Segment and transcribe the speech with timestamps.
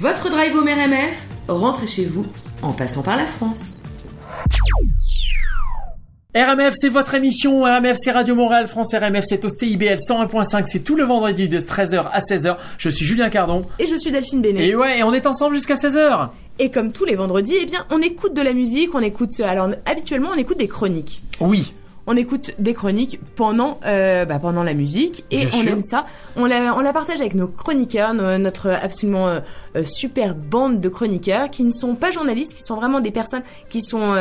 [0.00, 2.24] Votre drive au RMF, rentrez chez vous
[2.62, 3.84] en passant par la France.
[6.34, 7.64] RMF, c'est votre émission.
[7.64, 8.94] RMF, c'est Radio Montréal France.
[8.94, 10.64] RMF, c'est au CIBL 101.5.
[10.64, 12.56] C'est tout le vendredi de 13h à 16h.
[12.78, 13.66] Je suis Julien Cardon.
[13.78, 14.68] Et je suis Delphine Bénet.
[14.68, 16.30] Et ouais, et on est ensemble jusqu'à 16h.
[16.58, 19.68] Et comme tous les vendredis, eh bien, on écoute de la musique, on écoute, alors,
[19.84, 21.20] habituellement, on écoute des chroniques.
[21.40, 21.74] Oui.
[22.06, 25.72] On écoute des chroniques pendant, euh, bah, pendant la musique et Bien on sûr.
[25.72, 26.06] aime ça.
[26.36, 29.40] On la, on la partage avec nos chroniqueurs, nos- notre absolument euh,
[29.76, 33.42] euh, super bande de chroniqueurs qui ne sont pas journalistes, qui sont vraiment des personnes
[33.68, 34.12] qui sont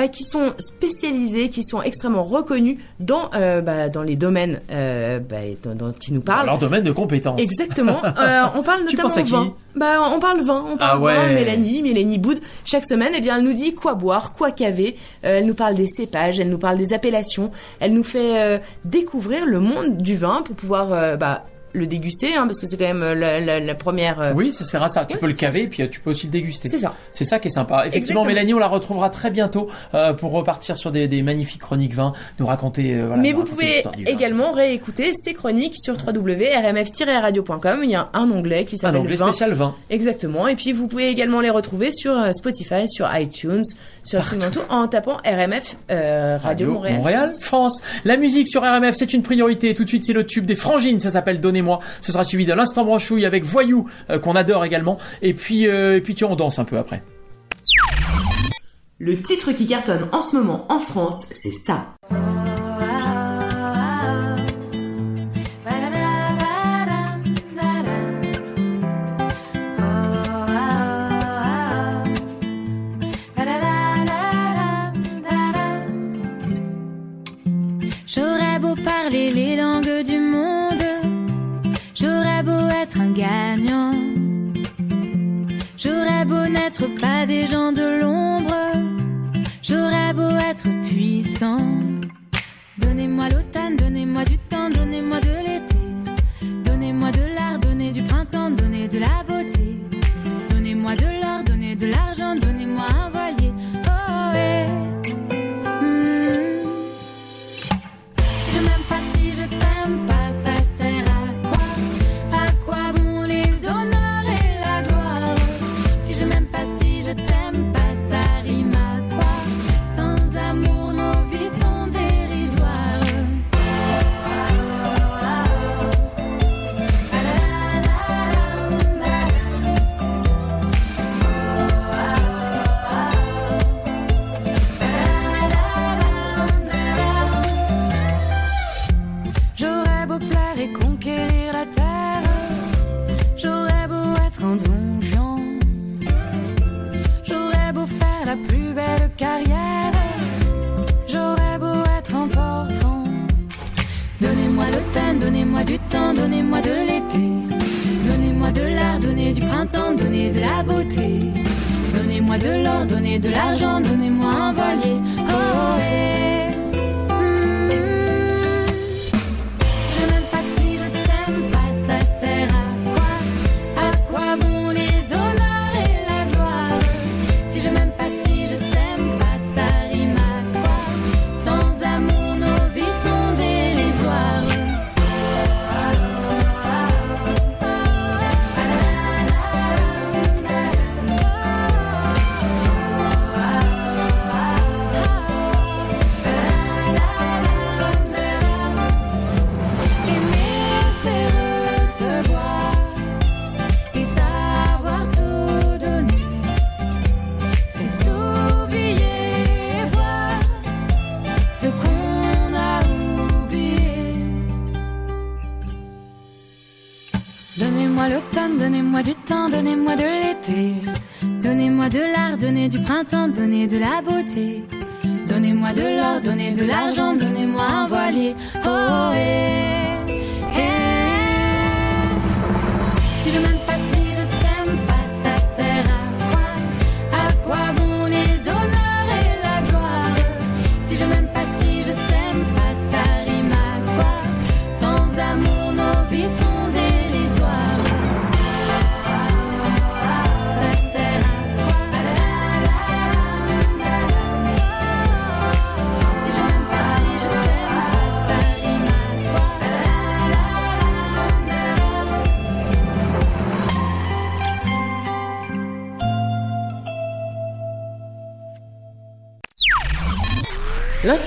[0.00, 5.18] bah, qui sont spécialisées, qui sont extrêmement reconnues dans euh, bah, dans les domaines euh,
[5.18, 6.46] bah, dont, dont ils nous parlent.
[6.46, 7.38] Leur domaine de compétence.
[7.38, 8.00] Exactement.
[8.20, 9.30] Euh, on parle Tu notamment penses à qui?
[9.32, 9.54] Vin.
[9.76, 10.64] Bah, on parle vin.
[10.68, 11.14] On parle Ah ouais.
[11.14, 11.32] vin.
[11.34, 12.40] Mélanie, Mélanie Boud.
[12.64, 14.96] Chaque semaine, eh bien, elle nous dit quoi boire, quoi caver.
[15.24, 17.50] Euh, elle nous parle des cépages, elle nous parle des appellations.
[17.78, 22.34] Elle nous fait euh, découvrir le monde du vin pour pouvoir, euh, bah, le déguster,
[22.36, 24.20] hein, parce que c'est quand même euh, la, la- la première.
[24.20, 25.04] euh, Oui, ça sert à ça.
[25.04, 26.68] Tu peux le caver et puis euh, tu peux aussi le déguster.
[26.68, 26.94] C'est ça.
[27.12, 27.86] C'est ça qui est sympa.
[27.86, 28.24] Effectivement, Exactement.
[28.24, 32.12] Mélanie, on la retrouvera très bientôt euh, pour repartir sur des, des magnifiques chroniques vins,
[32.38, 32.94] nous raconter.
[32.94, 35.94] euh, voilà, Mais nous vous raconter pouvez également réécouter ces chroniques sur
[36.74, 37.80] www.rmf-radio.com.
[37.84, 39.26] Il y a un onglet qui un s'appelle onglet vin.
[39.28, 39.74] spécial vin.
[39.90, 40.48] Exactement.
[40.48, 43.64] Et puis vous pouvez également les retrouver sur Spotify, sur iTunes,
[44.04, 44.20] sur
[44.52, 47.32] tout en tapant RMF euh, Radio, Montréal.
[47.40, 47.80] France.
[48.04, 49.74] La musique sur RMF, c'est une priorité.
[49.74, 51.00] Tout de suite, c'est le tube des frangines.
[51.00, 51.40] Ça s'appelle
[52.00, 54.98] Ce sera suivi de l'instant branchouille avec Voyou, euh, qu'on adore également.
[55.22, 57.02] Et puis, euh, et puis, tu on danse un peu après.
[58.98, 61.94] Le titre qui cartonne en ce moment en France, c'est ça.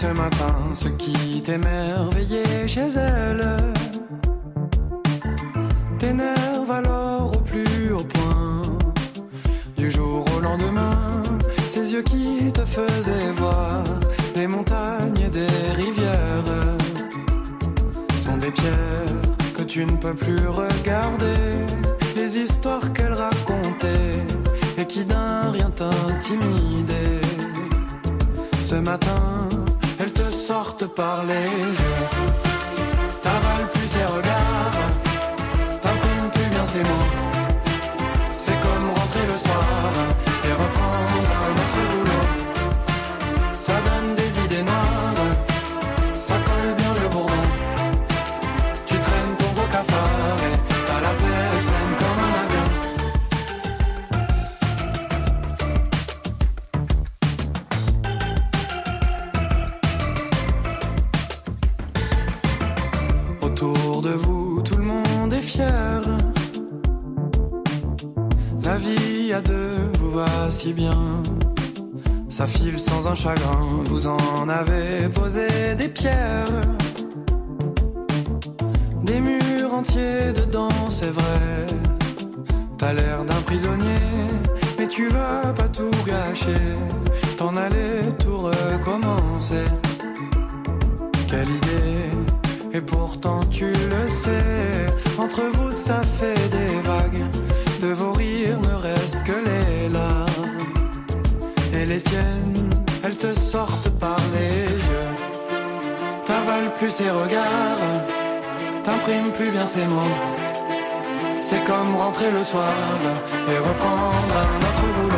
[0.00, 3.79] ce matin ce qui t'émerveillait chez elle.
[79.10, 81.66] Des murs entiers dedans, c'est vrai.
[82.78, 84.06] T'as l'air d'un prisonnier,
[84.78, 86.64] mais tu vas pas tout gâcher.
[87.36, 89.66] T'en allais tout recommencer.
[91.28, 92.06] Quelle idée,
[92.72, 94.86] et pourtant tu le sais.
[95.18, 97.24] Entre vous, ça fait des vagues.
[97.82, 100.70] De vos rires ne restent que les larmes.
[101.74, 102.70] Et les siennes,
[103.02, 105.12] elles te sortent par les yeux.
[106.26, 108.19] T'avales plus ses regards
[108.84, 110.16] t'imprimes plus bien ces mots.
[111.40, 112.72] C'est comme rentrer le soir
[113.48, 115.09] et reprendre un autre bout.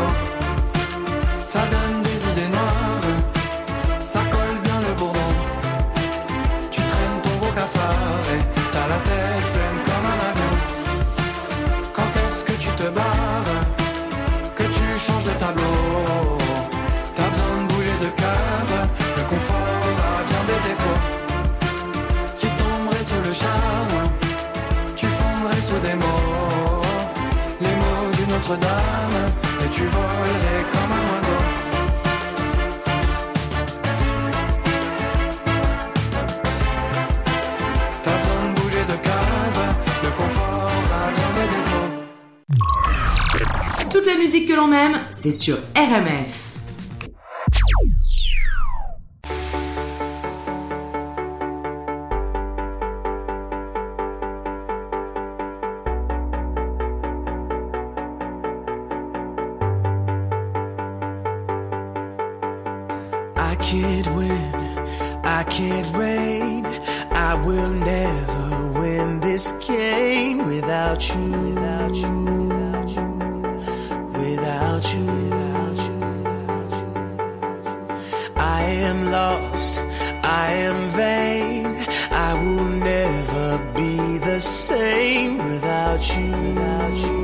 [44.33, 46.39] musique que l'on aime, c'est sur RMF.
[67.15, 72.52] I will never win this game without you, without you.
[84.33, 86.31] the same without you.
[86.31, 87.22] Without you.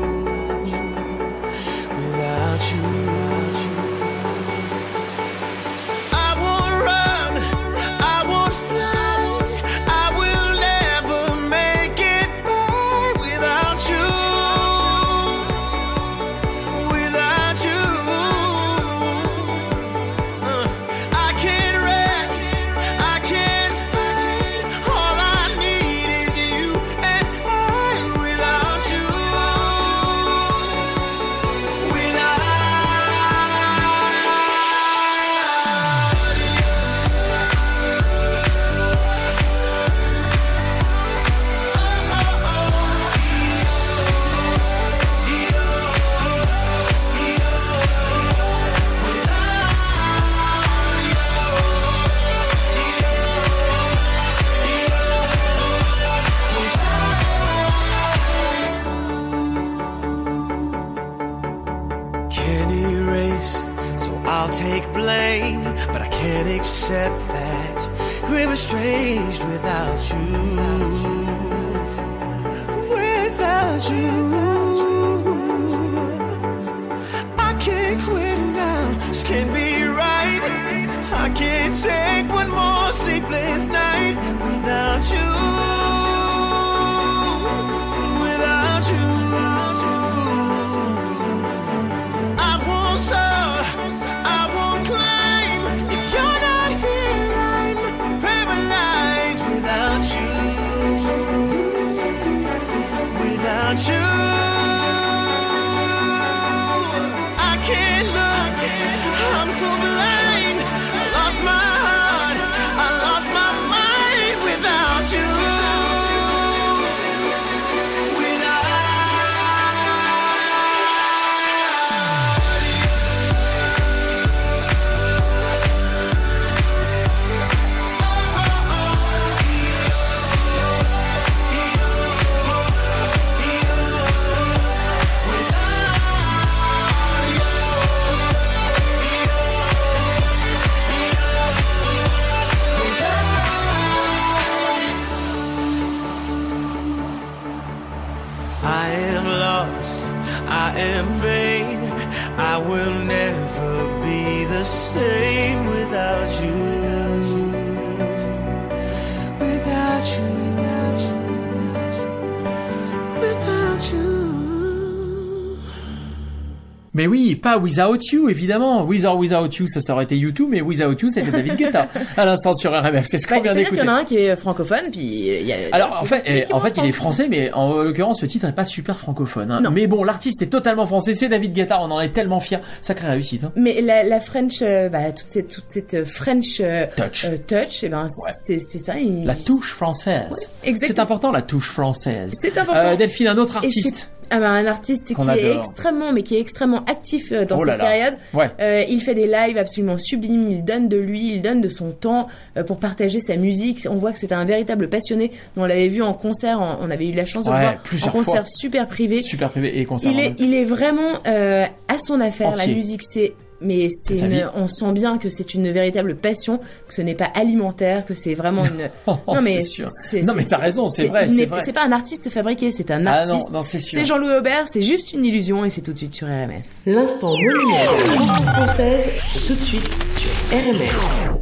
[167.48, 168.82] Pas Without You, évidemment.
[168.84, 171.88] With or Without You, ça, ça aurait été YouTube, mais Without You, c'était David Guetta.
[172.16, 173.06] à l'instant sur RMF.
[173.06, 173.80] C'est ce qu'on Bah, vient d'écouter.
[173.80, 175.00] y en a un qui est francophone, puis
[175.30, 175.56] il y a.
[175.72, 177.26] Alors en fait, eh, en fait, il est français.
[177.28, 179.50] mais en l'occurrence, ce titre est pas super francophone.
[179.50, 179.60] hein.
[179.62, 179.70] Non.
[179.70, 181.14] Mais bon, l'artiste est totalement français.
[181.14, 181.80] C'est David Guetta.
[181.80, 182.58] On en est tellement fiers.
[182.82, 183.44] Sacrée réussite.
[183.44, 183.52] Hein.
[183.56, 187.24] Mais la, la French, euh, bah, toute cette, toute cette euh, French euh, Touch.
[187.24, 188.32] euh, touch, et ben, Ouais.
[188.44, 188.98] c'est, ça.
[188.98, 190.52] il- La touche française.
[190.64, 190.96] exactement.
[190.96, 192.34] c'est important la touche française.
[192.40, 192.94] C'est important.
[192.96, 194.10] Delphine, un autre artiste.
[194.30, 197.60] Ah bah, un artiste qui est extrêmement, mais qui est extrêmement actif euh, dans Oh
[197.60, 197.78] cette là.
[197.78, 198.14] période.
[198.34, 198.50] Ouais.
[198.60, 200.48] Euh, il fait des lives absolument sublimes.
[200.50, 203.86] Il donne de lui, il donne de son temps euh, pour partager sa musique.
[203.90, 205.30] On voit que c'est un véritable passionné.
[205.56, 206.60] On l'avait vu en concert.
[206.60, 208.44] en- on avait eu la chance de Ouais, le voir en plusieurs concert fois.
[208.46, 209.22] super privé.
[209.22, 210.10] Super privé et concert.
[210.12, 212.48] Il est, il est vraiment à son affaire.
[212.48, 212.66] Entier.
[212.68, 216.94] La musique, c'est mais c'est une- on sent bien que c'est une véritable passion, que
[216.94, 218.88] ce n'est pas alimentaire, que c'est vraiment une.
[219.06, 219.88] non mais Oh, c'est sûr.
[220.10, 221.62] c'est- Non, mais t'as raison, c'est vrai, c'est n'est- vrai.
[221.64, 223.46] C'est pas un artiste fabriqué, c'est un Ah artiste.
[223.50, 223.98] non, non, c'est sûr.
[223.98, 226.64] C'est Jean-Louis Aubert, c'est juste une illusion et c'est tout de suite sur RMF.
[226.86, 231.38] L'instant monument de la française, c'est tout de suite sur RMF.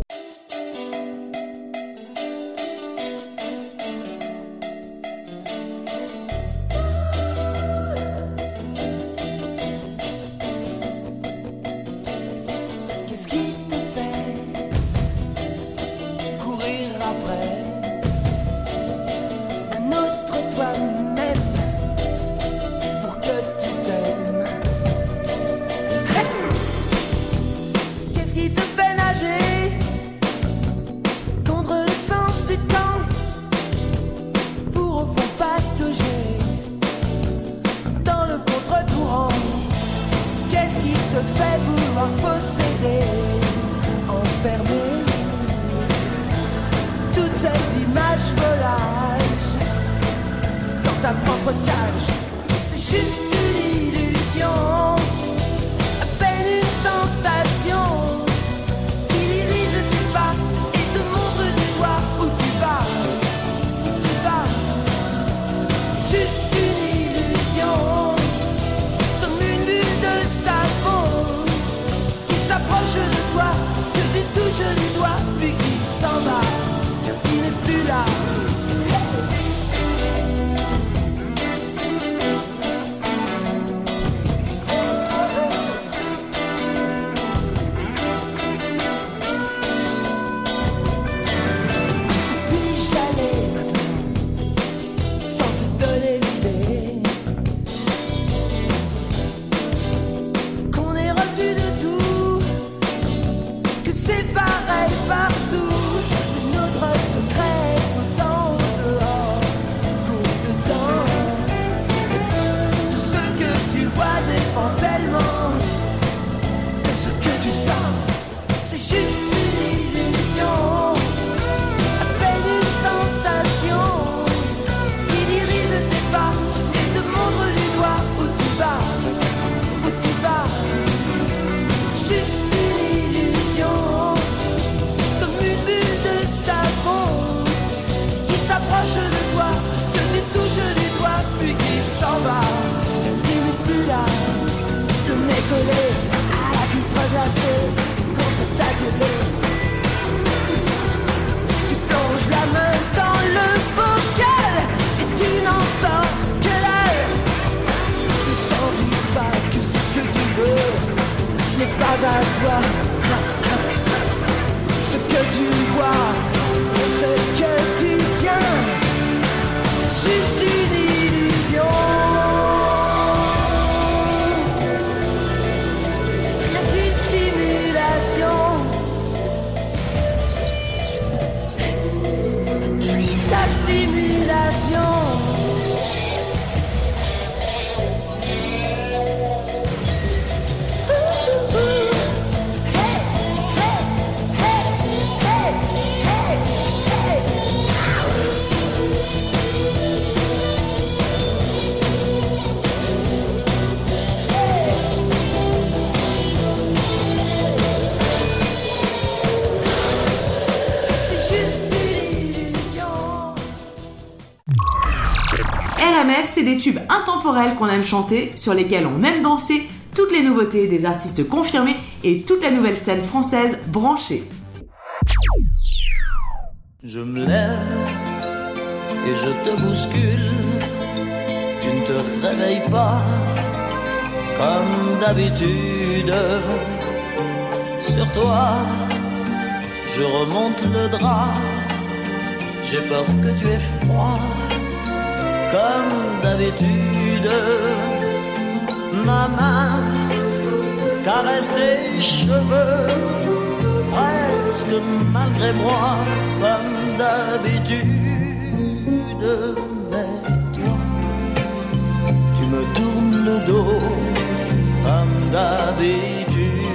[170.07, 170.46] C'est
[217.55, 222.23] qu'on aime chanter, sur lesquels on aime danser, toutes les nouveautés des artistes confirmés et
[222.23, 224.25] toute la nouvelle scène française branchée.
[226.83, 227.59] Je me lève
[229.07, 230.31] et je te bouscule.
[231.63, 233.03] Tu ne te réveilles pas
[234.39, 236.13] comme d'habitude.
[237.83, 238.59] Sur toi,
[239.97, 241.29] je remonte le drap.
[242.71, 244.21] J'ai peur que tu aies froid
[245.53, 247.31] comme d'habitude.
[249.09, 249.77] Ma main
[251.05, 252.87] caresse tes cheveux
[253.93, 254.77] presque
[255.17, 255.87] malgré moi,
[256.43, 257.87] comme d'habitude.
[259.91, 260.13] Mais
[260.57, 260.77] toi,
[262.37, 263.81] tu me tournes le dos,
[264.85, 266.67] comme d'habitude.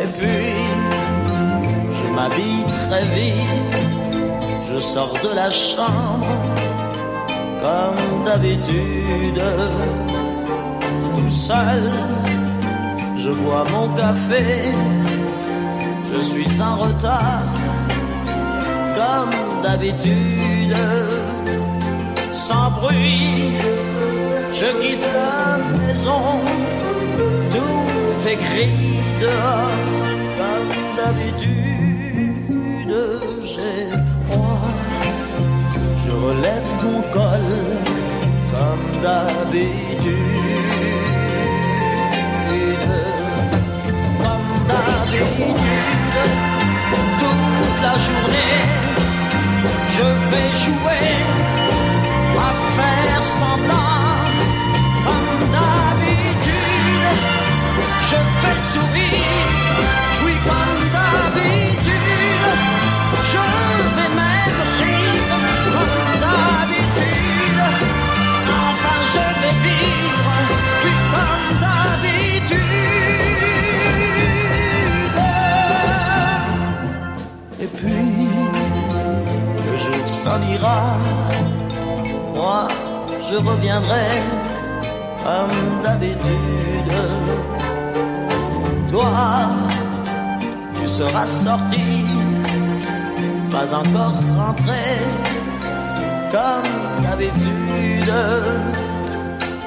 [0.00, 0.54] Et puis,
[1.96, 3.76] je m'habille très vite,
[4.70, 6.26] je sors de la chambre,
[7.62, 9.42] comme d'habitude
[11.16, 11.84] tout seul.
[13.16, 14.44] Je bois mon café,
[16.12, 17.42] je suis en retard,
[18.98, 20.76] comme d'habitude.
[22.32, 23.52] Sans bruit,
[24.52, 26.40] je quitte la maison,
[27.52, 28.70] tout est
[29.20, 29.78] dehors,
[30.38, 31.68] comme d'habitude.
[33.42, 33.97] J'ai
[36.24, 37.46] relève mon col,
[38.52, 40.38] comme d'habitude.
[44.22, 46.18] Comme d'habitude,
[47.20, 48.56] toute la journée,
[49.96, 51.08] je vais jouer
[52.46, 53.96] à faire semblant.
[55.06, 57.06] Comme d'habitude,
[58.10, 59.57] je vais sourire,
[80.28, 80.40] s'en
[82.34, 82.68] moi,
[83.28, 84.08] je reviendrai
[85.24, 86.92] comme d'habitude.
[88.90, 89.10] Toi,
[90.76, 92.04] tu seras sorti,
[93.50, 94.84] pas encore rentré,
[96.34, 96.72] comme
[97.04, 98.14] d'habitude.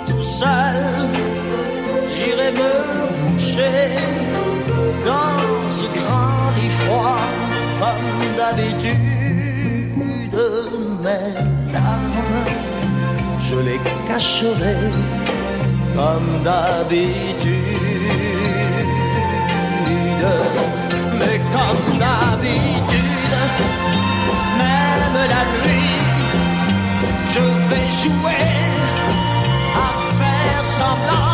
[0.08, 0.78] Tout seul,
[2.14, 2.74] j'irai me
[3.22, 3.80] coucher
[5.10, 5.38] dans
[5.78, 7.24] ce grand lit froid,
[7.82, 9.21] comme d'habitude.
[10.32, 11.34] Mes
[13.50, 14.78] je les cacherai
[15.96, 17.52] comme d'habitude.
[21.20, 23.36] Mais comme d'habitude,
[24.58, 26.00] même la nuit,
[27.34, 28.48] je vais jouer
[29.76, 31.31] à faire semblant.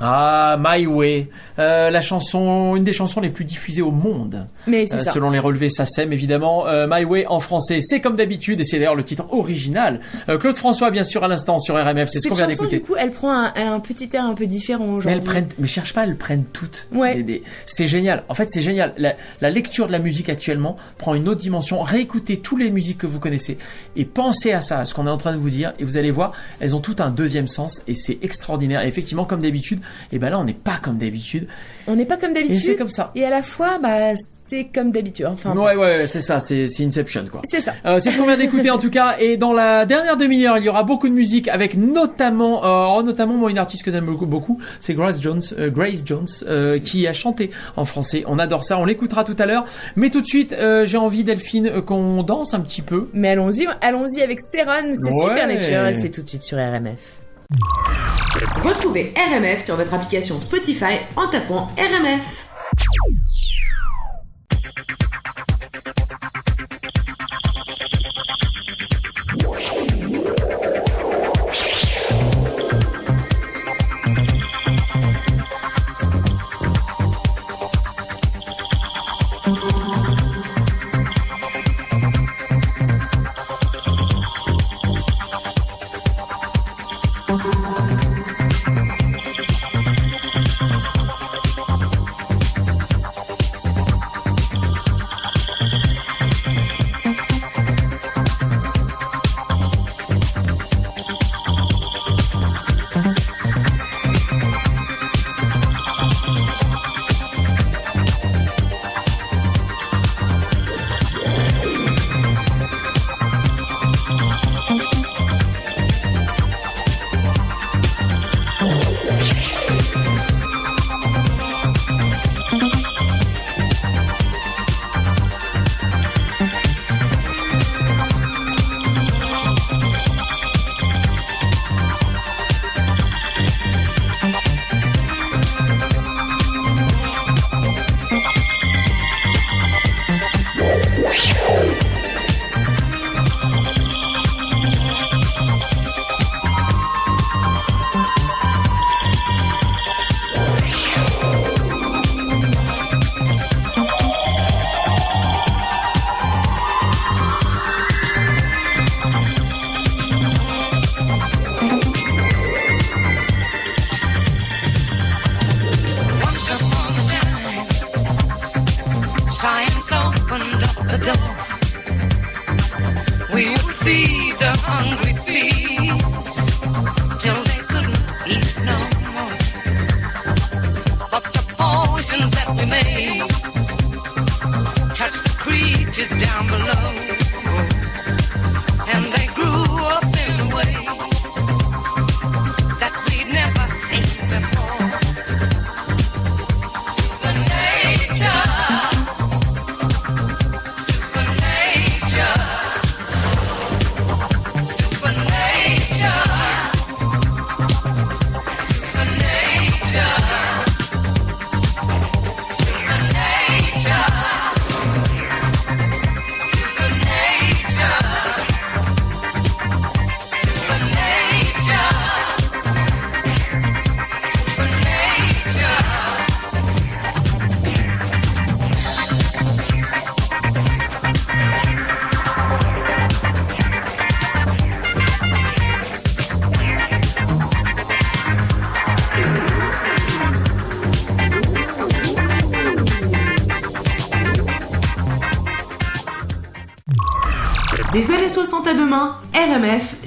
[0.00, 4.86] Ah, My Way, euh, la chanson, une des chansons les plus diffusées au monde, Mais
[4.86, 5.12] c'est euh, ça.
[5.12, 6.66] selon les relevés SACEM évidemment.
[6.66, 10.00] Euh, My Way en français, c'est comme d'habitude et c'est d'ailleurs le titre original.
[10.28, 12.76] Euh, Claude François, bien sûr, à l'instant sur RMF, c'est ce qu'on vient d'écouter.
[12.78, 15.10] du coup, elle prend un, un petit air un peu différent Mais aujourd'hui.
[15.18, 16.88] elles prennent, mais cherche pas, elles prennent toutes.
[16.92, 17.24] Ouais.
[17.66, 18.24] C'est génial.
[18.28, 18.92] En fait, c'est génial.
[18.98, 21.80] La, la lecture de la musique actuellement prend une autre dimension.
[21.80, 23.58] Réécoutez toutes les musiques que vous connaissez
[23.96, 25.96] et pensez à ça, à ce qu'on est en train de vous dire, et vous
[25.96, 28.82] allez voir, elles ont tout un deuxième sens et c'est extraordinaire.
[28.82, 29.80] Et effectivement, comme d'habitude,
[30.12, 31.45] et ben là, on n'est pas comme d'habitude.
[31.88, 32.78] On n'est pas comme Et c'est d'habitude.
[32.78, 33.12] comme ça.
[33.14, 35.26] Et à la fois, bah, c'est comme d'habitude.
[35.26, 35.54] Enfin.
[35.56, 36.40] Ouais, ouais, c'est ça.
[36.40, 37.42] C'est Inception, quoi.
[37.50, 37.74] c'est ça.
[37.84, 39.16] Euh, c'est ce qu'on vient d'écouter en tout cas.
[39.18, 42.64] Et dans la dernière demi-heure, il y aura beaucoup de musique avec notamment,
[42.98, 46.26] euh, notamment moi une artiste que j'aime beaucoup, beaucoup, c'est Grace Jones, euh, Grace Jones,
[46.80, 48.24] qui a chanté en français.
[48.26, 48.78] On adore ça.
[48.78, 49.64] On l'écoutera tout à l'heure.
[49.94, 50.54] Mais tout de suite,
[50.84, 53.08] j'ai envie Delphine qu'on danse un petit peu.
[53.12, 55.20] Mais allons-y, allons-y avec Céron, c'est Ouais.
[55.20, 57.25] Super Nature c'est tout de suite sur RMF.
[58.62, 62.46] Retrouvez RMF sur votre application Spotify en tapant RMF.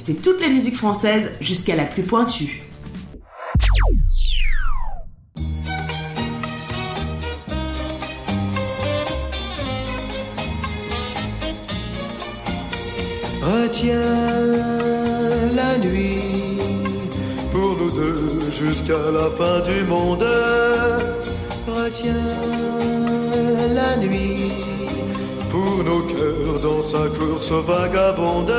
[0.10, 2.64] C'est toute la musique française jusqu'à la plus pointue.
[13.44, 13.94] Retiens
[15.54, 16.58] la nuit
[17.52, 20.26] pour nous deux jusqu'à la fin du monde.
[21.68, 22.14] Retiens
[23.76, 24.54] la nuit
[25.52, 28.59] pour nos cœurs dans sa course vagabonde.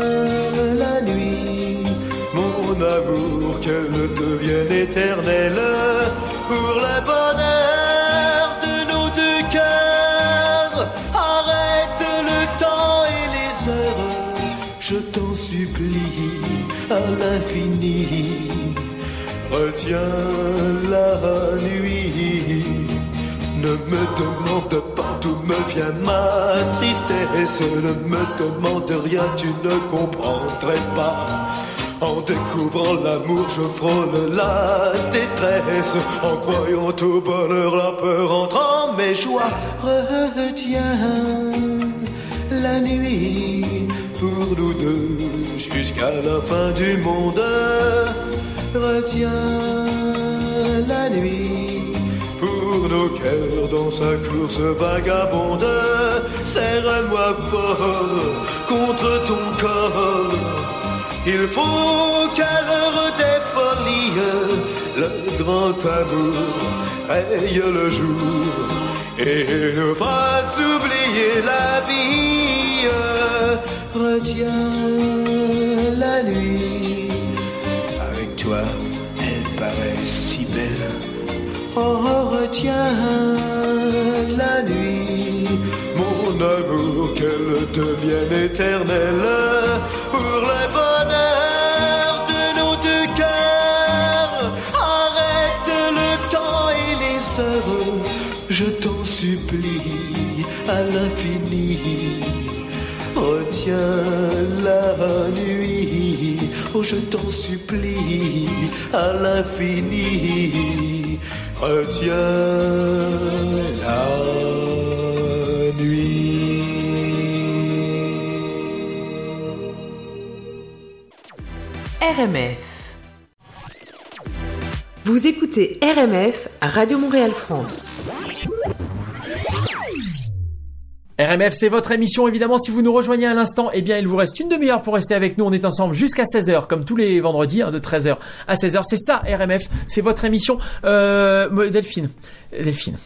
[4.31, 5.61] devienne éternelle
[6.47, 10.87] pour le bonheur de nos deux cœurs.
[11.13, 14.35] Arrête le temps et les heures,
[14.79, 16.39] je t'en supplie
[16.89, 18.07] à l'infini.
[19.51, 20.17] Retiens
[20.89, 21.09] la
[21.67, 22.63] nuit.
[23.65, 26.29] Ne me demande pas d'où me vient ma
[26.77, 27.61] tristesse.
[27.61, 31.25] Ne me demande rien, tu ne comprendrais pas.
[32.01, 35.95] En découvrant l'amour, je frôle la détresse.
[36.23, 39.51] En croyant au bonheur, la peur entre en mes joies.
[39.83, 40.97] Retiens
[42.49, 43.87] la nuit
[44.19, 45.19] pour nous deux
[45.57, 47.41] jusqu'à la fin du monde.
[48.73, 49.29] Retiens
[50.87, 51.93] la nuit
[52.39, 55.67] pour nos cœurs dans sa course vagabonde.
[56.45, 60.60] Serre-moi fort contre ton corps.
[61.25, 64.17] Il faut qu'à l'heure des folies,
[64.97, 66.33] le grand amour
[67.07, 68.71] raye le jour
[69.19, 72.87] et nous fasse oublier la vie.
[73.93, 74.47] Retiens
[75.97, 77.09] la nuit.
[78.09, 78.61] Avec toi,
[79.19, 80.89] elle paraît si belle.
[81.75, 81.99] Oh,
[82.31, 82.97] retiens
[84.37, 85.47] la nuit,
[85.95, 89.29] mon amour, qu'elle devienne éternelle
[90.11, 90.90] pour le bonheur
[106.83, 108.47] je t'en supplie
[108.93, 110.51] à l'infini.
[111.55, 112.13] Retiens
[113.81, 114.07] la
[115.81, 116.63] nuit.
[122.01, 122.57] RMF.
[125.05, 127.91] Vous écoutez RMF à Radio Montréal France.
[131.19, 132.27] RMF, c'est votre émission.
[132.27, 134.95] Évidemment, si vous nous rejoignez à l'instant, eh bien, il vous reste une demi-heure pour
[134.95, 135.45] rester avec nous.
[135.45, 138.81] On est ensemble jusqu'à 16h, comme tous les vendredis, hein, de 13h à 16h.
[138.83, 139.63] C'est ça, RMF.
[139.87, 140.57] C'est votre émission.
[140.85, 142.09] Euh, Delphine.
[142.51, 142.97] Delphine.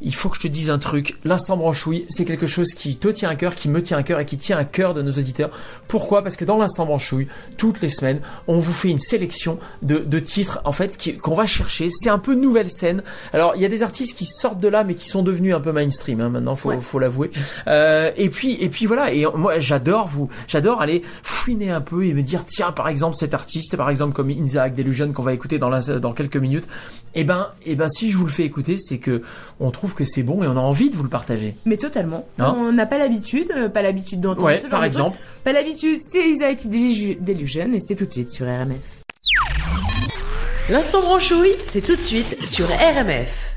[0.00, 1.16] Il faut que je te dise un truc.
[1.24, 4.20] L'instant branchouille, c'est quelque chose qui te tient à cœur, qui me tient à cœur
[4.20, 5.50] et qui tient à cœur de nos auditeurs.
[5.88, 6.22] Pourquoi?
[6.22, 10.18] Parce que dans l'instant branchouille, toutes les semaines, on vous fait une sélection de, de
[10.20, 11.88] titres, en fait, qu'on va chercher.
[11.90, 13.02] C'est un peu nouvelle scène.
[13.32, 15.60] Alors, il y a des artistes qui sortent de là, mais qui sont devenus un
[15.60, 16.20] peu mainstream.
[16.20, 16.80] Hein, maintenant, faut, Ouais.
[16.80, 17.30] faut l'avouer.
[17.66, 19.12] Euh, et puis, et puis voilà.
[19.12, 23.16] Et moi, j'adore vous, j'adore aller fouiner un peu et me dire, tiens, par exemple,
[23.16, 26.68] cet artiste, par exemple, comme Inza Delusion qu'on va écouter dans, la, dans quelques minutes.
[27.14, 29.22] Et ben, et ben, si je vous le fais écouter, c'est que
[29.60, 31.54] on trouve que c'est bon et on a envie de vous le partager.
[31.64, 32.26] Mais totalement.
[32.38, 35.16] Hein on n'a pas l'habitude, euh, pas l'habitude d'entendre Ouais, ce genre par de exemple.
[35.16, 35.44] truc.
[35.44, 38.76] Pas l'habitude, c'est Isaac Delusion et c'est tout de suite sur RMF.
[40.70, 43.54] L'instant branchouille, c'est tout de suite sur RMF.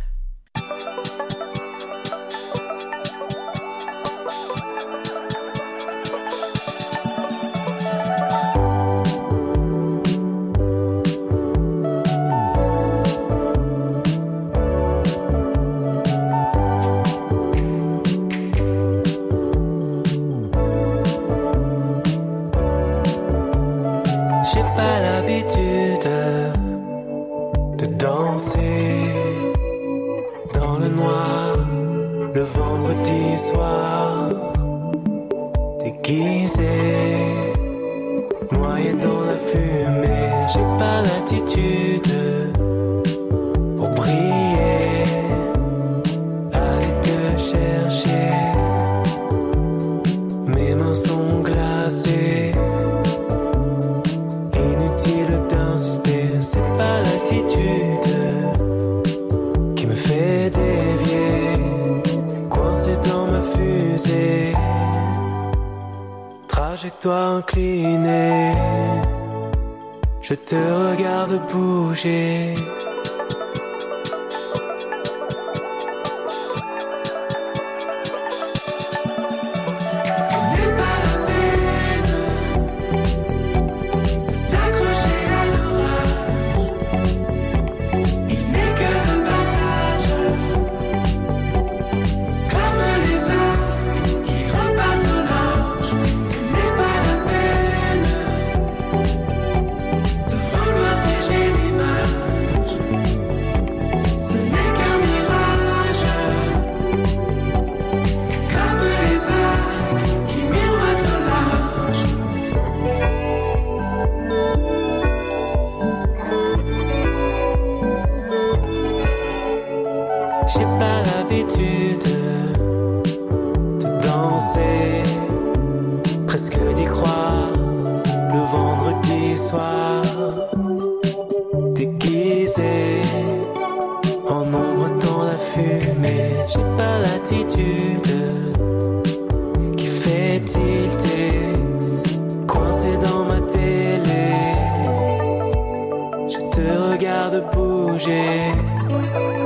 [147.50, 149.41] bouger.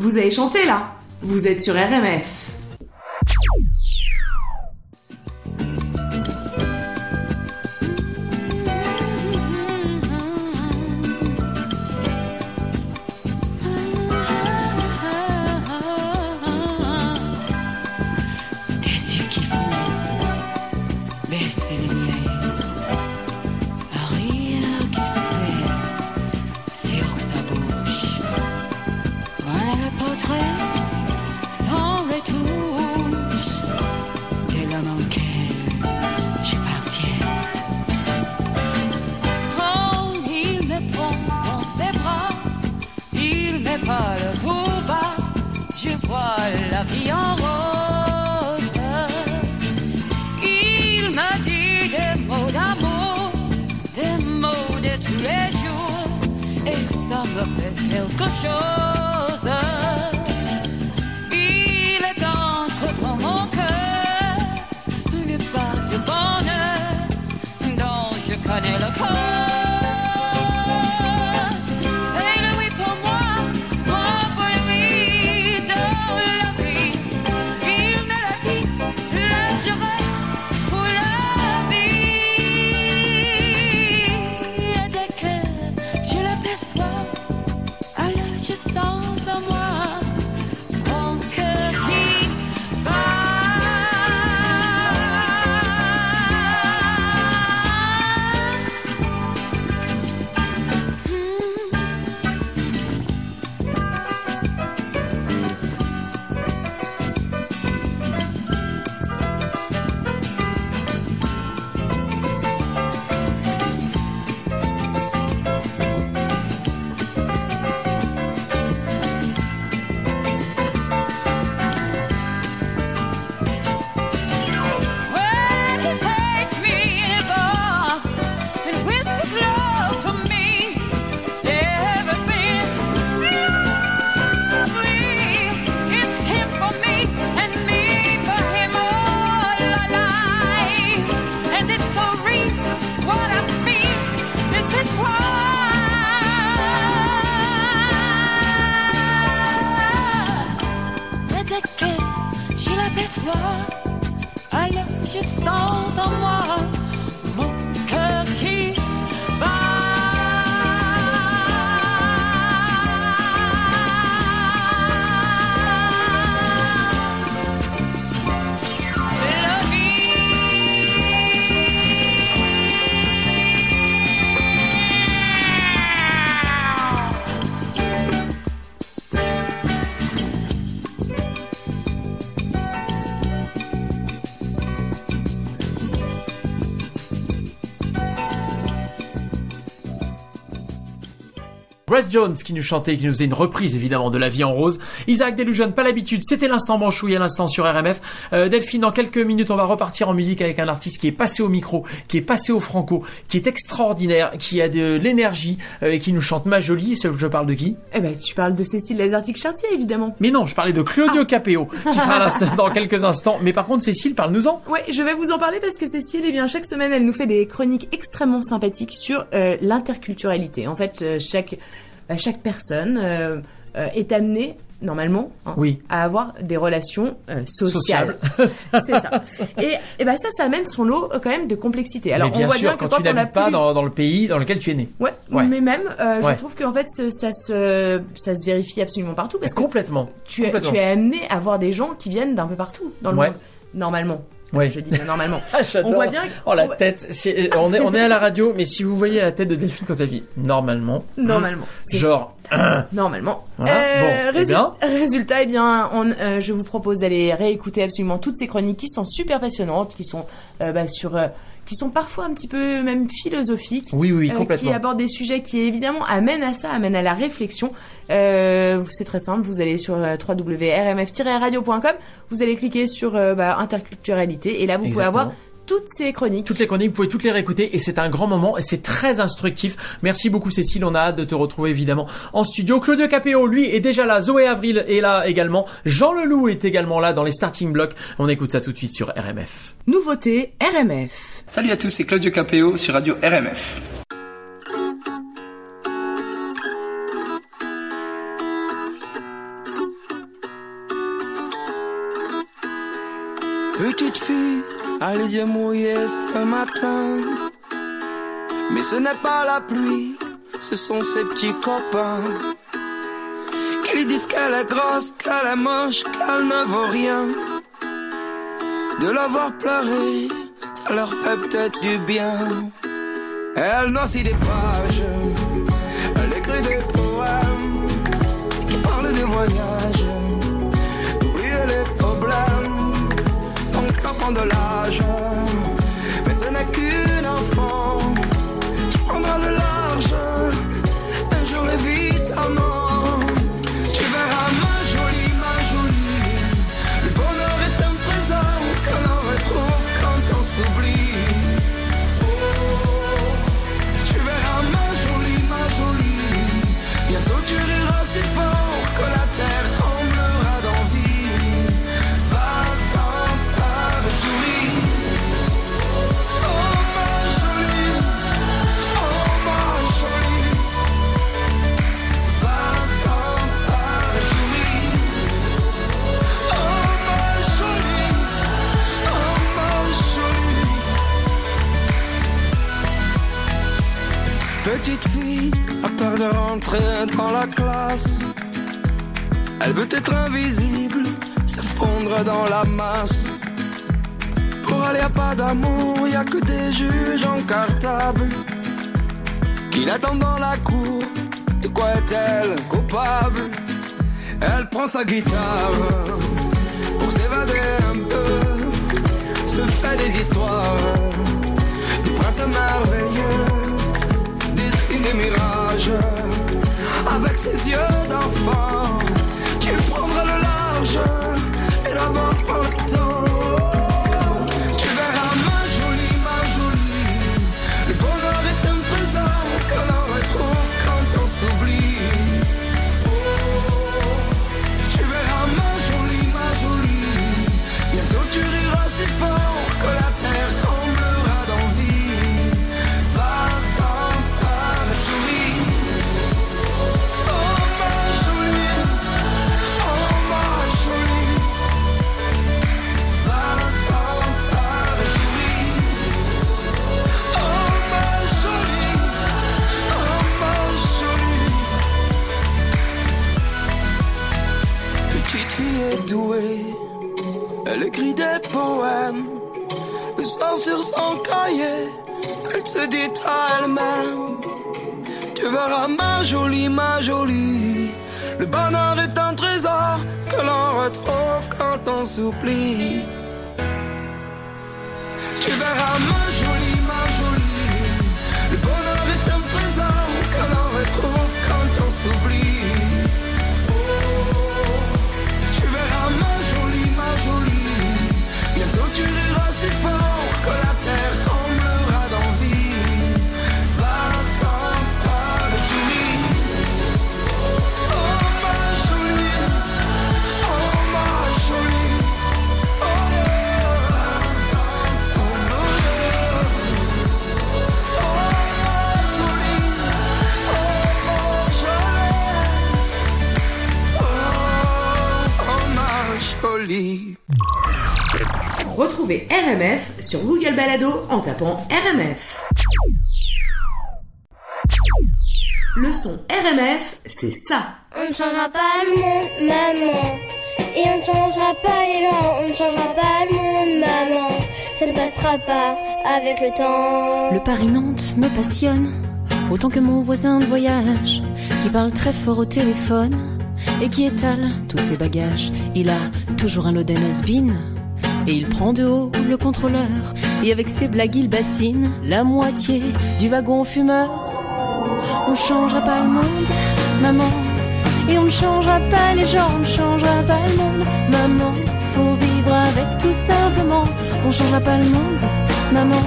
[0.00, 2.39] Vous avez chanté là Vous êtes sur RMF.
[46.10, 48.78] voit la vie en rose.
[50.42, 53.30] Il m'a dit des mots d'amour,
[53.98, 56.08] des mots de tous les jours,
[56.66, 59.69] et ça me fait quelque chose.
[192.00, 194.54] Grace Jones qui nous chantait, qui nous faisait une reprise évidemment de La Vie en
[194.54, 194.78] Rose.
[195.06, 198.00] Isaac Delusion, pas l'habitude, c'était l'instant Banchouille à l'instant sur RMF.
[198.32, 201.12] Euh, Delphine, dans quelques minutes, on va repartir en musique avec un artiste qui est
[201.12, 205.58] passé au micro, qui est passé au franco, qui est extraordinaire, qui a de l'énergie
[205.82, 206.96] euh, et qui nous chante Ma Jolie.
[207.02, 207.76] Je parle de qui?
[207.94, 210.16] Eh ben, tu parles de Cécile Lazartique-Chartier, évidemment.
[210.20, 213.38] Mais non, je parlais de Claudio Capéo, qui sera là dans quelques instants.
[213.42, 214.62] Mais par contre, Cécile, parle-nous-en.
[214.70, 217.12] Ouais, je vais vous en parler parce que Cécile, eh bien, chaque semaine, elle nous
[217.12, 220.66] fait des chroniques extrêmement sympathiques sur euh, l'interculturalité.
[220.66, 221.56] En fait, chaque,
[222.10, 223.38] bah, chaque personne euh,
[223.76, 225.80] euh, est amenée, normalement, hein, Oui.
[225.88, 228.16] à avoir des relations euh, sociales.
[228.36, 229.10] C'est ça.
[229.62, 232.12] Et, et ben ça, ça amène son lot euh, quand même de complexité.
[232.12, 233.82] Alors, mais bien on voit sûr, bien que quand, tu n'habites pas plus- dans, dans
[233.84, 234.88] le pays dans lequel tu es né.
[234.98, 235.44] Ouais, Ouais.
[235.46, 236.32] mais même, euh, Ouais.
[236.32, 240.10] je trouve qu'en fait, ça se, ça se vérifie absolument partout parce que Complètement.
[240.24, 240.70] tu es, Complètement.
[240.72, 243.26] tu es amené à voir des gens qui viennent d'un peu partout dans le Ouais.
[243.28, 243.36] monde.
[243.74, 244.20] Normalement.
[244.52, 244.68] Ouais.
[244.70, 245.40] Je dis bien normalement.
[245.52, 245.60] Ah.
[245.84, 246.22] On voit bien.
[246.46, 247.08] Oh la tête.
[247.56, 249.86] On est, on est à la radio, mais si vous voyez la tête de Delphine
[249.86, 251.04] quand elle dit normalement.
[251.16, 251.66] Normalement.
[251.84, 252.34] C'est Genre.
[252.92, 253.46] Normalement.
[253.58, 253.74] Voilà.
[253.74, 254.72] Bon, eh résu- bien.
[254.82, 258.88] Résultat, eh bien, on, euh, je vous propose d'aller réécouter absolument toutes ces chroniques qui
[258.88, 260.26] sont super passionnantes, qui sont
[260.60, 261.28] euh, bah, sur, euh,
[261.70, 263.90] qui sont parfois un petit peu même philosophiques.
[263.92, 264.68] Oui, oui, euh, complètement.
[264.68, 267.70] qui abordent des sujets qui évidemment amènent à ça, amènent à la réflexion.
[268.10, 271.92] Euh, c'est très simple, vous allez sur euh, www.rmf-radio.com,
[272.28, 275.30] vous allez cliquer sur bah, interculturalité et là vous pouvez avoir
[275.70, 276.46] toutes ces chroniques.
[276.46, 278.82] Toutes les chroniques, vous pouvez toutes les réécouter et c'est un grand moment et c'est
[278.82, 279.98] très instructif.
[280.02, 282.80] Merci beaucoup Cécile, on a hâte de te retrouver évidemment en studio.
[282.80, 284.20] Claudio Capéo, lui, est déjà là.
[284.20, 285.66] Zoé Avril est là également.
[285.84, 287.94] Jean Leloup est également là dans les starting blocks.
[288.18, 289.76] On écoute ça tout de suite sur RMF.
[289.86, 291.44] Nouveauté RMF.
[291.46, 293.80] Salut à tous, c'est Claudio Capéo sur Radio RMF.
[303.78, 307.20] Petite fille a les yeux mouillés ce matin.
[308.72, 310.16] Mais ce n'est pas la pluie,
[310.58, 312.22] ce sont ses petits copains.
[313.84, 317.26] Qui lui disent qu'elle est grosse, qu'elle est moche, qu'elle ne vaut rien.
[319.00, 320.28] De la voir pleurer,
[320.74, 322.70] ça leur fait peut-être du bien.
[323.56, 325.02] Elle noircit des pages,
[326.16, 327.88] elle écrit des poèmes
[328.68, 329.79] qui parlent de voyage,
[334.20, 335.02] son cœur prend de l'âge.
[336.26, 336.89] Mais ce n'est qu'une
[399.80, 401.00] Qui l'attendent dans la cour,
[401.62, 403.48] de quoi est-elle coupable?
[404.42, 405.72] Elle prend sa guitare
[406.98, 409.46] pour s'évader un peu.
[409.46, 410.76] Se fait des histoires
[412.04, 413.46] de princes merveilleux.
[414.54, 415.92] Dessine des mirages
[417.16, 417.78] avec ses yeux
[418.10, 418.98] d'enfant.
[419.60, 420.98] Tu prendras le large
[472.88, 474.36] dit à elle-même.
[475.34, 477.90] Tu verras ma jolie, ma jolie.
[478.38, 479.98] Le bonheur est un trésor
[480.30, 483.02] que l'on retrouve quand on s'oublie.
[485.42, 486.19] Tu verras ma
[528.76, 532.42] Retrouvez RMF sur Google Balado en tapant RMF.
[535.76, 537.74] Le son RMF, c'est ça.
[537.94, 540.18] On ne changera pas le monde, maman.
[540.74, 544.30] Et on ne changera pas les gens, on ne changera pas le monde, maman.
[544.78, 545.76] Ça ne passera pas
[546.16, 547.30] avec le temps.
[547.32, 548.90] Le Paris-Nantes me passionne,
[549.50, 551.20] autant que mon voisin de voyage,
[551.62, 553.39] qui parle très fort au téléphone
[553.82, 555.52] et qui étale tous ses bagages?
[555.74, 556.00] Il a
[556.36, 557.54] toujours un Loden has-been,
[558.26, 559.88] et il prend de haut le contrôleur,
[560.44, 562.82] et avec ses blagues il bassine la moitié
[563.18, 564.10] du wagon fumeur.
[565.28, 566.48] On changera pas le monde,
[567.02, 567.30] maman,
[568.08, 571.52] et on ne changera pas les gens, on ne changera pas le monde, maman.
[571.94, 573.84] Faut vivre avec tout simplement,
[574.26, 575.20] on changera pas le monde,
[575.72, 576.02] maman.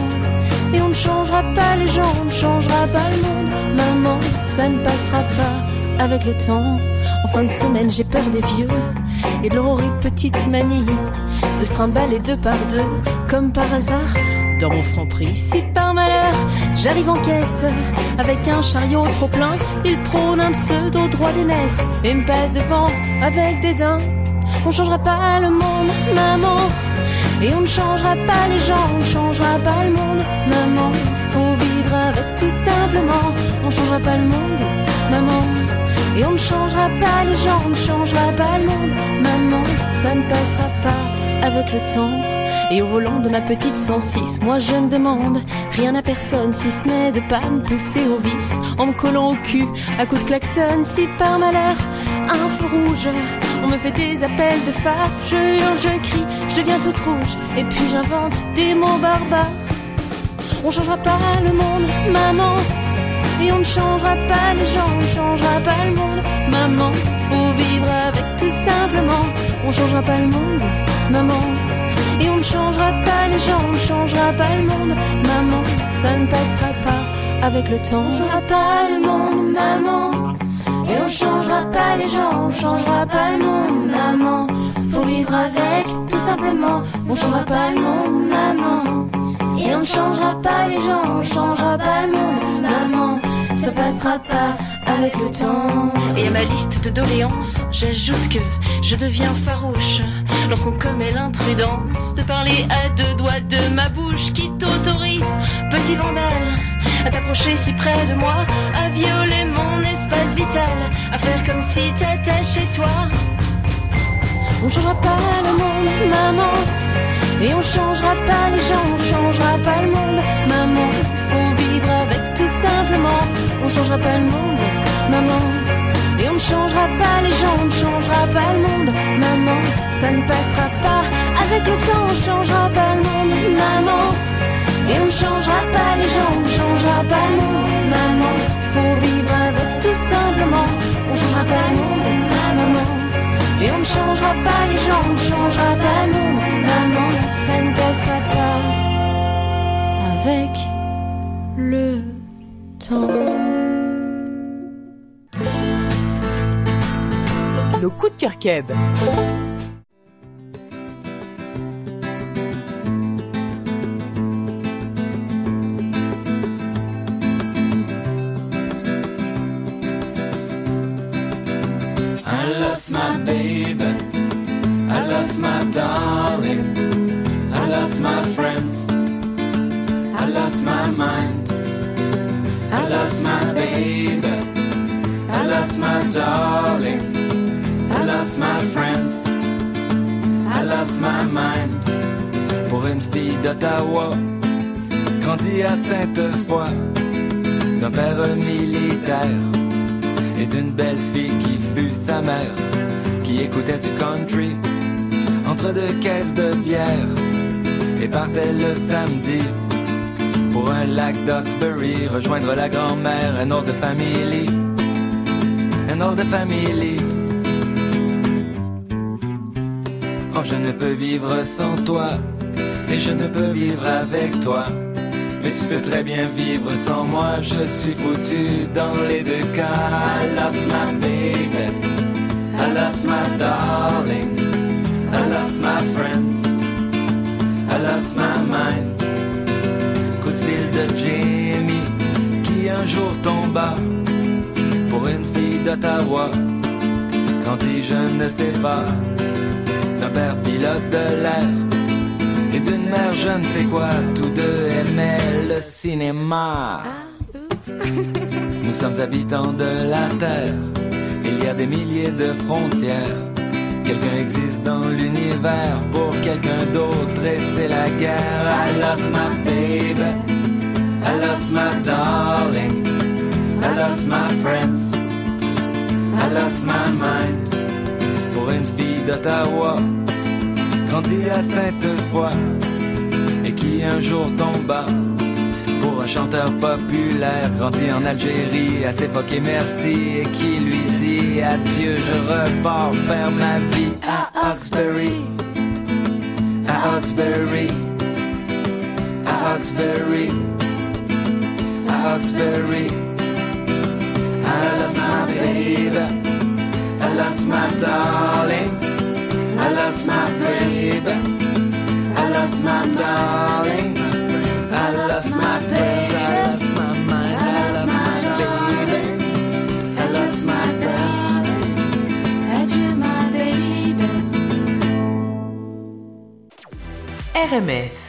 [0.74, 4.18] Et on ne changera pas les gens, on ne changera pas le monde, maman.
[4.44, 5.56] Ça ne passera pas
[6.00, 6.80] avec le temps.
[7.24, 8.68] En fin de semaine, j'ai peur des vieux
[9.44, 10.86] et de leur horrible petite manie
[11.60, 12.86] de se trimballer deux par deux,
[13.30, 14.14] comme par hasard.
[14.62, 16.32] Dans mon franc prix, si par malheur
[16.76, 17.66] j'arrive en caisse
[18.18, 22.88] avec un chariot trop plein, il prône un pseudo droit d'aînesse et me passe devant
[23.22, 24.00] avec dédain.
[24.66, 26.58] On changera pas le monde, maman.
[27.42, 30.92] Et on ne changera pas les gens, on changera pas le monde, maman.
[31.32, 33.34] Faut vivre avec tout simplement.
[33.66, 34.62] On changera pas le monde,
[35.12, 35.63] maman.
[36.18, 38.92] Et on ne changera pas les gens, on ne changera pas le monde,
[39.24, 39.64] maman.
[40.02, 42.34] Ça ne passera pas avec le temps.
[42.72, 45.40] Et au volant de ma petite 106, moi je ne demande
[45.72, 49.32] rien à personne si ce n'est de pas me pousser au vice en me collant
[49.32, 49.66] au cul
[49.98, 50.84] à coups de klaxon.
[50.84, 51.76] Si par malheur
[52.30, 53.08] un feu rouge,
[53.64, 57.38] on me fait des appels de phare, je hurle, je crie, je deviens toute rouge
[57.58, 59.52] et puis j'invente des mots barbares.
[60.64, 62.83] On changera pas le monde, maman.
[63.44, 66.92] Et on ne changera pas les gens, on ne changera pas le monde, maman.
[67.30, 69.26] Faut vivre avec tout simplement.
[69.66, 70.62] On changera pas le monde,
[71.12, 71.44] maman.
[72.22, 74.94] Et on ne changera pas les gens, on ne changera pas le monde,
[75.32, 75.62] maman.
[76.02, 78.06] Ça ne passera pas avec le temps.
[78.08, 80.36] On changera pas le monde, maman.
[80.90, 84.48] Et on changera pas les gens, on changera pas le monde, maman.
[84.92, 86.82] Faut vivre avec, tout simplement.
[87.10, 89.08] On changera pas le monde, maman.
[89.60, 93.33] Et on ne changera pas les gens, on changera pas le monde, maman.
[93.64, 95.94] Ça passera pas avec le temps.
[96.18, 98.40] Et à ma liste de doléances, j'ajoute que
[98.82, 100.02] je deviens farouche
[100.50, 105.24] lorsqu'on commet l'imprudence de parler à deux doigts de ma bouche qui t'autorise,
[105.72, 106.60] petit vandale,
[107.06, 108.46] à t'approcher si près de moi,
[108.76, 110.78] à violer mon espace vital,
[111.14, 112.92] à faire comme si t'étais chez toi.
[114.62, 116.54] On changera pas le monde, maman.
[117.42, 120.90] Et on changera pas les gens, on changera pas le monde, maman.
[121.30, 123.43] Faut vivre avec tout simplement.
[123.64, 124.62] On changera pas le monde,
[125.10, 125.42] maman.
[126.20, 128.92] Et on ne changera pas les gens, on ne changera pas le monde,
[129.24, 129.60] maman.
[130.02, 131.04] Ça ne passera pas
[131.44, 133.34] avec le temps, on changera pas le monde,
[133.64, 134.04] maman.
[134.90, 138.34] Et on ne changera pas les gens, on ne changera pas le monde, maman.
[138.74, 140.68] Faut vivre avec tout simplement.
[141.10, 142.08] On changera pas le monde,
[142.58, 142.86] maman.
[143.62, 146.42] Et on ne changera pas les gens, on ne changera pas le monde,
[146.72, 147.08] maman.
[147.32, 148.60] Ça ne passera pas
[150.20, 150.54] avec
[151.58, 152.13] le
[157.82, 158.66] Nos coups de cœur keb.
[172.60, 173.24] Lost my.
[174.90, 176.76] I lost my darling.
[177.54, 178.88] I lost my friends.
[178.90, 181.43] I lost my mind.
[182.76, 184.34] I lost my baby.
[185.30, 187.04] I lost my darling.
[187.92, 189.24] I lost my friends.
[190.58, 191.82] I lost my mind.
[192.70, 194.10] Pour une fille d'Ottawa,
[195.22, 196.72] grandie à Sainte-Foy,
[197.80, 199.44] d'un père militaire
[200.40, 202.56] et d'une belle fille qui fut sa mère,
[203.24, 204.56] qui écoutait du country
[205.48, 207.12] entre deux caisses de bière
[208.02, 209.44] et partait le samedi
[210.54, 214.46] pour un lac d'Oxbury, rejoindre la grand-mère, un old family,
[215.90, 216.98] un old family.
[220.36, 222.10] Oh, je ne peux vivre sans toi,
[222.88, 224.66] et je ne peux vivre avec toi.
[225.42, 229.80] Mais tu peux très bien vivre sans moi, je suis foutu dans les deux cas.
[230.22, 231.66] I lost my baby,
[232.56, 234.32] I lost my darling,
[235.12, 236.46] I lost my friends,
[237.74, 238.93] I lost my mind.
[240.44, 241.90] Fil de Jamie,
[242.44, 243.76] qui un jour tomba
[244.90, 246.30] pour une fille d'Ottawa.
[247.46, 248.86] Quand il je ne sais pas,
[250.00, 251.48] d'un père pilote de l'air
[252.54, 253.90] et d'une mère je ne sais quoi.
[254.16, 256.84] Tous deux aimaient le cinéma.
[258.64, 260.54] Nous sommes habitants de la Terre.
[261.26, 263.18] Il y a des milliers de frontières.
[263.84, 268.44] Quelqu'un existe dans l'univers pour quelqu'un d'autre et c'est la guerre.
[268.46, 270.33] I lost my baby.
[271.06, 272.86] I lost my darling.
[273.64, 274.94] I lost my friends.
[276.24, 277.50] I lost my mind.
[278.34, 279.78] Pour une fille d'Ottawa,
[280.90, 282.32] grandie à Sainte-Foy
[283.46, 284.86] et qui un jour tomba
[285.82, 291.96] pour un chanteur populaire grandi en Algérie, assez foqué merci et qui lui dit adieu,
[291.96, 295.26] je repars faire ma vie à Hawkesbury,
[296.68, 297.70] à Hawkesbury,
[299.26, 300.32] à Hawkesbury,
[302.04, 302.88] Hawkesbury.
[304.44, 306.06] I lost my baby,
[307.00, 308.72] I lost my darling,
[309.58, 311.16] I lost my baby,
[312.22, 313.94] I lost my darling.
[314.76, 318.12] I lost my friends, I lost my mind, I lost my
[318.86, 319.02] baby,
[319.98, 321.50] I lost my friends.
[322.58, 324.10] Adieu, my baby.
[327.34, 328.03] RMF.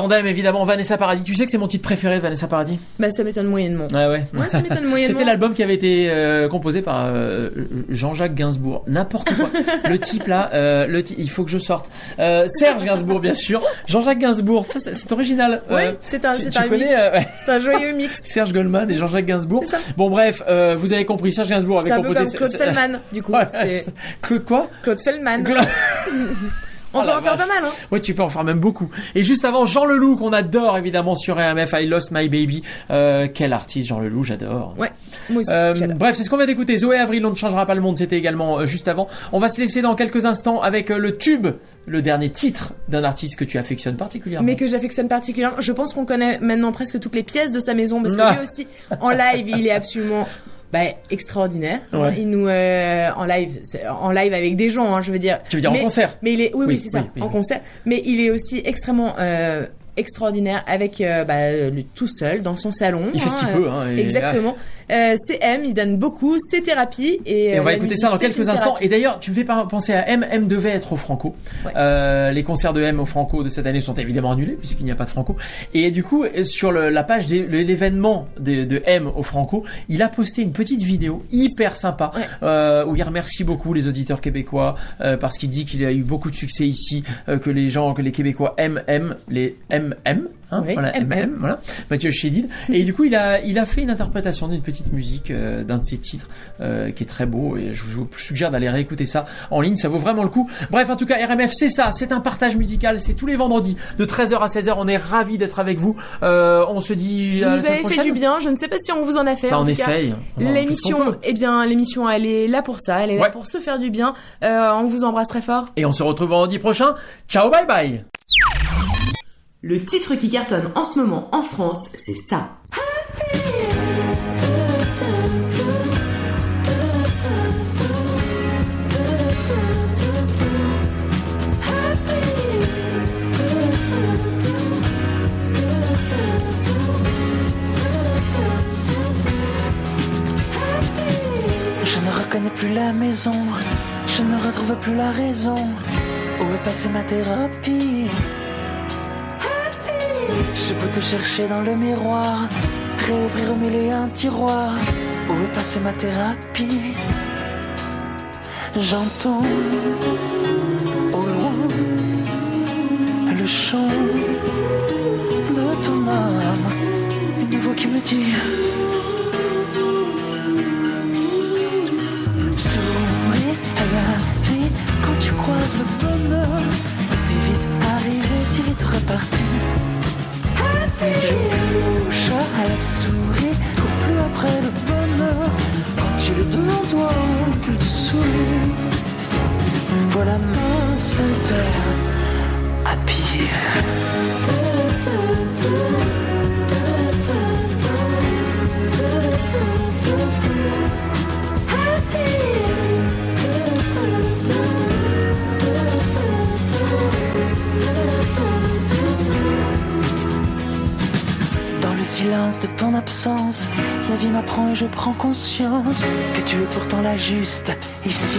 [0.00, 1.22] Tandem, évidemment, Vanessa Paradis.
[1.24, 2.78] Tu sais que c'est mon titre préféré de Vanessa Paradis?
[2.98, 3.86] Bah, ça m'étonne moyennement.
[3.88, 4.24] Ouais, ouais.
[4.38, 5.12] Ouais, ça m'étonne moyennement.
[5.18, 7.50] C'était l'album qui avait été euh, composé par euh,
[7.90, 8.82] Jean-Jacques Gainsbourg.
[8.86, 9.50] N'importe quoi.
[9.90, 11.90] le type là, euh, le ty- il faut que je sorte.
[12.18, 13.60] Serge Gainsbourg, bien sûr.
[13.86, 14.64] Jean-Jacques Gainsbourg.
[14.68, 15.62] Ça, c'est c'est original.
[15.70, 17.28] Oui, Euh, c'est un, c'est un ouais.
[17.44, 18.20] C'est un joyeux mix.
[18.24, 19.64] Serge Goldman et Jean-Jacques Gainsbourg.
[19.66, 19.82] C'est ça.
[19.96, 20.42] Bon, bref,
[20.78, 21.32] vous avez compris.
[21.32, 22.36] Serge Gainsbourg avait C'est un peu composé.
[22.38, 23.32] comme Claude Fellman, du coup.
[23.40, 24.68] Ouais, c'est c'est- Claude quoi?
[24.82, 25.42] Claude Fellman.
[25.44, 25.58] Claude-
[26.92, 27.46] On Oh peut en faire vache.
[27.46, 27.70] pas mal, hein.
[27.92, 28.88] Ouais, tu peux en faire même beaucoup.
[29.14, 32.62] Et juste avant, Jean Leloup, qu'on adore évidemment sur RMF, I Lost My Baby.
[32.90, 34.74] Euh, quel artiste, Jean Leloup, j'adore.
[34.76, 34.90] Ouais,
[35.30, 35.50] moi aussi.
[35.52, 36.76] Euh, bref, c'est ce qu'on vient d'écouter.
[36.78, 39.06] Zoé Avril, on ne changera pas le monde, c'était également euh, juste avant.
[39.32, 41.46] On va se laisser dans quelques instants avec euh, le tube,
[41.86, 44.44] le dernier titre d'un artiste que tu affectionnes particulièrement.
[44.46, 45.56] Mais que j'affectionne particulièrement.
[45.60, 48.32] Je pense qu'on connaît maintenant presque toutes les pièces de sa maison parce que Ah.
[48.32, 48.66] lui aussi,
[49.00, 50.26] en live, il est absolument
[50.72, 51.80] bah, extraordinaire.
[51.92, 52.14] Ouais.
[52.18, 53.58] Il nous euh, en live,
[54.00, 55.38] en live avec des gens, hein, je veux dire.
[55.48, 57.26] Tu veux dire en concert Mais il est, oui, oui, Oui, c'est ça, oui, en
[57.26, 57.32] oui.
[57.32, 57.60] concert.
[57.86, 59.66] Mais il est aussi extrêmement euh,
[59.96, 63.10] extraordinaire avec euh, bah, lui tout seul dans son salon.
[63.14, 64.56] Il fait ce qu'il hein, peut, hein, et- Exactement.
[64.90, 67.90] Euh, c'est M, il donne beaucoup, c'est thérapie et, Et on euh, va la écouter
[67.90, 68.64] musique, ça dans quelques instants.
[68.66, 68.84] thérapie.
[68.84, 70.26] Et d'ailleurs, tu me fais penser à M.
[70.30, 71.34] M devait être au Franco.
[71.76, 74.90] Euh, les concerts de M au Franco de cette année sont évidemment annulés puisqu'il n'y
[74.90, 75.36] a pas de Franco.
[75.74, 80.02] Et du coup, sur le- la page de l'événement de, de M au Franco, il
[80.02, 82.12] a posté une petite vidéo hyper sympa
[82.42, 86.02] euh, où il remercie beaucoup les auditeurs québécois euh, parce qu'il dit qu'il a eu
[86.02, 90.28] beaucoup de succès ici, euh, que les gens, que les Québécois aiment M, les MM.
[90.50, 91.36] Hein, Oui, voilà, MM.
[91.38, 92.48] Voilà, Mathieu Chédid.
[92.72, 95.78] Et du coup, il a, il a fait une interprétation d'une petite musique euh, d'un
[95.78, 96.28] de ses titres
[96.60, 97.56] euh, qui est très beau.
[97.56, 100.50] Et je vous suggère d'aller réécouter ça en ligne, ça vaut vraiment le coup.
[100.70, 103.00] Bref, en tout cas, RMF, c'est ça, c'est un partage musical.
[103.00, 104.74] C'est tous les vendredis de 13h à 16h.
[104.76, 105.96] On est ravis d'être avec vous.
[106.22, 108.40] Euh, on se dit Vous à nous avez fait du bien.
[108.40, 109.50] Je ne sais pas si on vous en a fait.
[109.50, 110.14] Bah, en on tout essaye.
[110.38, 113.00] L'émission, eh bien, l'émission, elle est là pour ça.
[113.00, 114.14] Elle est là pour se faire du bien.
[114.44, 115.68] Euh, on vous embrasse très fort.
[115.76, 116.94] Et on se retrouve vendredi prochain.
[117.28, 118.04] Ciao, bye bye.
[119.62, 122.48] Le titre qui cartonne en ce moment en France, c'est ça.
[141.84, 143.30] Je ne reconnais plus la maison,
[144.06, 145.54] je ne retrouve plus la raison.
[145.54, 147.99] Où est passée ma thérapie?
[150.54, 152.48] Je peux te chercher dans le miroir,
[153.06, 154.72] réouvrir au mille et un tiroir.
[155.28, 156.94] Où est passée ma thérapie?
[158.76, 159.42] J'entends
[161.12, 161.52] au loin
[163.40, 163.88] le chant
[165.56, 166.66] de ton âme,
[167.40, 168.34] une voix qui me dit.
[172.56, 174.08] Souris à la
[174.46, 174.70] vie
[175.04, 176.62] quand tu croises le bonheur.
[177.14, 179.44] Si vite arrivé, si vite reparti.
[181.02, 185.48] Je chat, à la souris, cours plus après le bonheur.
[185.96, 187.10] Quand tu le devant toi,
[187.66, 188.74] que tu souris.
[190.10, 191.86] Voilà ma seule terre
[192.84, 193.48] à pied.
[214.10, 216.02] La vie m'apprend et je prends conscience
[216.34, 217.72] que tu es pourtant la juste
[218.04, 218.38] ici.